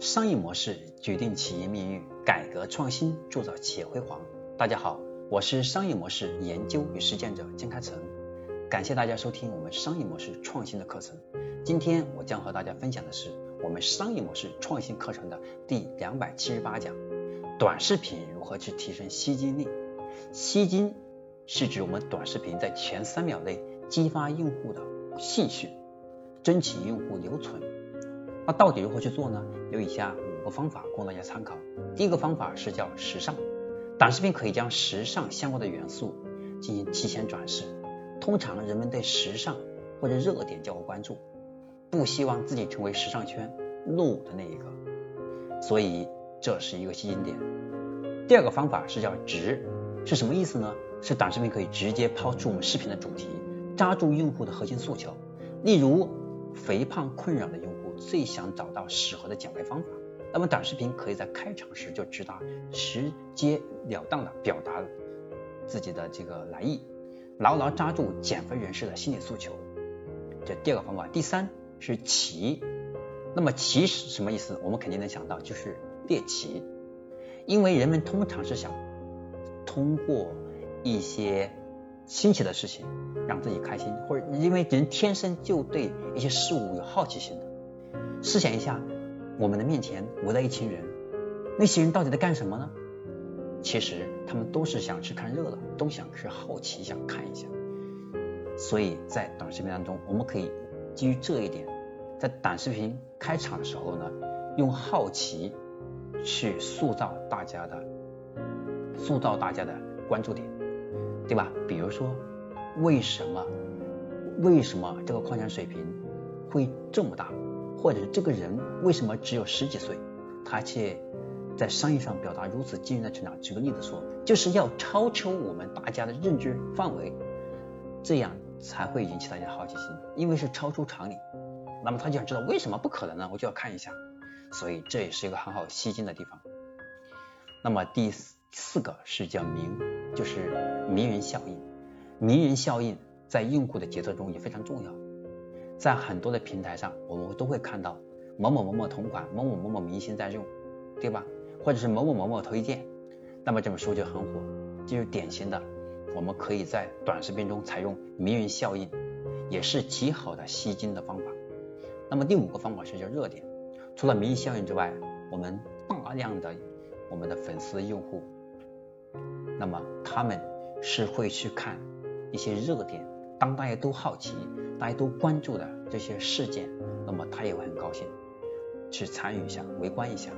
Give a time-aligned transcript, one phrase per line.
[0.00, 4.20] 商业模式决定企业命运，改革创新铸造企业辉煌。
[4.56, 7.98] 大家好，我是商业模式研究与实践者金开成，
[8.70, 11.16] 感谢大家收听我们商业模式创新的课程。
[11.64, 13.30] 今天我将和大家分享的是
[13.60, 16.94] 我们商业模式创新课程的第两百七十八讲：
[17.58, 19.66] 短视频如何去提升吸金力？
[20.30, 20.94] 吸金
[21.48, 24.80] 是指我们短视频在前三秒内激发用户的
[25.18, 25.70] 兴趣。
[26.44, 27.60] 争取用户留存，
[28.48, 29.44] 那到底如何去做呢？
[29.70, 31.58] 有以下五个方法供大家参考。
[31.94, 33.34] 第一个方法是叫时尚，
[33.98, 36.14] 短视频可以将时尚相关的元素
[36.62, 37.64] 进行提前转世。
[38.22, 39.56] 通常人们对时尚
[40.00, 41.18] 或者热点较为关注，
[41.90, 46.08] 不希望自己成为时尚圈落伍的那一个，所以
[46.40, 47.36] 这是一个吸金点。
[48.28, 49.62] 第二个方法是叫直，
[50.06, 50.72] 是什么意思呢？
[51.02, 53.28] 是短视频可以直接抛出我们视频的主题，
[53.76, 55.12] 抓住用户的核心诉求，
[55.62, 56.08] 例如。
[56.54, 57.58] 肥胖困扰的
[57.98, 59.88] 最想找到适合的减肥方法，
[60.32, 62.40] 那么短视频可以在开场时就直达、
[62.72, 64.82] 直截了当的表达
[65.66, 66.80] 自己的这个来意，
[67.38, 69.52] 牢牢抓住减肥人士的心理诉求。
[70.44, 72.62] 这第二个方法，第三是奇。
[73.34, 74.58] 那么奇是什么意思？
[74.64, 76.62] 我们肯定能想到，就是猎奇。
[77.46, 78.72] 因为人们通常是想
[79.66, 80.32] 通过
[80.82, 81.50] 一些。
[82.06, 82.86] 新奇的事情
[83.26, 87.44] 让自己开心，或者因为人天生就对一些事物有好奇心的。
[88.22, 88.80] 试想一下，
[89.38, 90.82] 我们的面前围了一群人，
[91.58, 92.70] 那些人到底在干什么呢？
[93.62, 97.46] 其实他们都是想去看热闹，都想去好奇，想看一下。
[98.56, 100.50] 所以在短视频当中，我们可以
[100.94, 101.66] 基于这一点，
[102.18, 104.10] 在短视频开场的时候呢，
[104.56, 105.52] 用好奇
[106.22, 107.84] 去塑造大家的，
[108.96, 109.74] 塑造大家的
[110.08, 110.46] 关注点。
[111.28, 111.52] 对吧？
[111.68, 112.08] 比如说，
[112.78, 113.46] 为什么
[114.38, 115.84] 为什么这个矿泉水瓶
[116.50, 117.30] 会这么大？
[117.80, 119.96] 或者是这个人为什么只有十几岁，
[120.44, 120.96] 他却
[121.56, 123.40] 在商业上表达如此惊人的成长？
[123.40, 127.12] 举个例子说，就是要超出我们大家的认知范围，
[128.02, 129.84] 这样才会引起大家的好奇心，
[130.16, 131.14] 因为是超出常理。
[131.84, 133.28] 那么他就想知道为什么不可能呢？
[133.32, 133.92] 我就要看一下，
[134.52, 136.40] 所以这也是一个很好吸睛的地方。
[137.62, 138.12] 那么第
[138.52, 139.78] 四个是叫名，
[140.14, 141.56] 就是名人效应。
[142.20, 144.92] 名人效应在用户的决策中也非常重要。
[145.78, 147.96] 在很多的平台上，我们都会看到
[148.36, 150.44] 某某某某同款，某某某某明星在用，
[151.00, 151.24] 对吧？
[151.64, 152.84] 或者是某某某某推荐，
[153.44, 154.40] 那么这本书就很火，
[154.86, 155.62] 就是典型的。
[156.16, 158.88] 我们可以在短视频中采用名人效应，
[159.48, 161.24] 也是极好的吸金的方法。
[162.10, 163.44] 那么第五个方法是叫热点。
[163.94, 164.92] 除了名人效应之外，
[165.30, 166.54] 我们大量的
[167.10, 168.22] 我们的粉丝用户。
[169.58, 170.40] 那么他们
[170.80, 171.78] 是会去看
[172.32, 173.06] 一些热点，
[173.38, 174.34] 当大家都好奇、
[174.78, 176.68] 大家都关注的这些事件，
[177.06, 178.06] 那么他也会很高兴
[178.90, 180.30] 去参与一下、围观一下。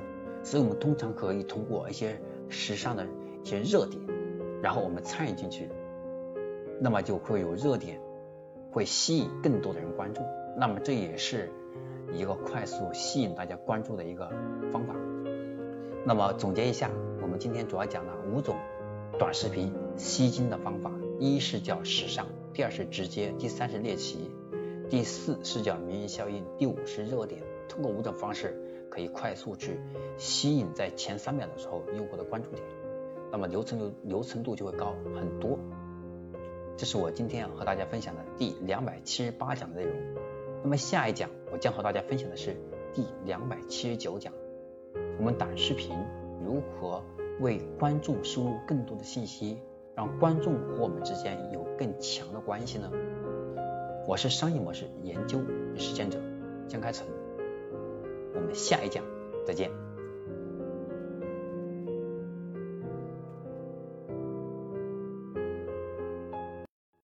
[0.43, 2.19] 所以我们通常可以通过一些
[2.49, 3.05] 时尚的
[3.43, 4.01] 一些热点，
[4.61, 5.69] 然后我们参与进去，
[6.79, 7.99] 那么就会有热点，
[8.71, 10.21] 会吸引更多的人关注。
[10.57, 11.49] 那么这也是
[12.11, 14.31] 一个快速吸引大家关注的一个
[14.71, 14.95] 方法。
[16.05, 16.89] 那么总结一下，
[17.21, 18.55] 我们今天主要讲了五种。
[19.19, 22.25] 短视频吸金的方法，一是叫时尚，
[22.61, 24.29] 第二是直接，第三是猎奇，
[24.87, 27.41] 第四是叫名人效应，第五是热点。
[27.67, 28.55] 通过五种方式，
[28.87, 29.79] 可以快速去
[30.19, 32.61] 吸引在前三秒的时候用户的关注点，
[33.31, 35.57] 那么流程流流程度就会高很多。
[36.77, 39.95] 这是我今天和大家分享的第两百七十八讲的内容。
[40.61, 42.55] 那么下一讲我将和大家分享的是
[42.93, 44.31] 第两百七十九讲，
[45.17, 45.97] 我们短视频
[46.45, 47.03] 如何。
[47.39, 49.57] 为观众输入更多的信息，
[50.01, 52.89] 让观众和我们之间有更强的关系呢？
[54.07, 55.37] 我是商业模式研究
[55.75, 56.17] 与实践者
[56.67, 57.05] 江开成，
[58.33, 59.03] 我们下一讲
[59.45, 59.69] 再见。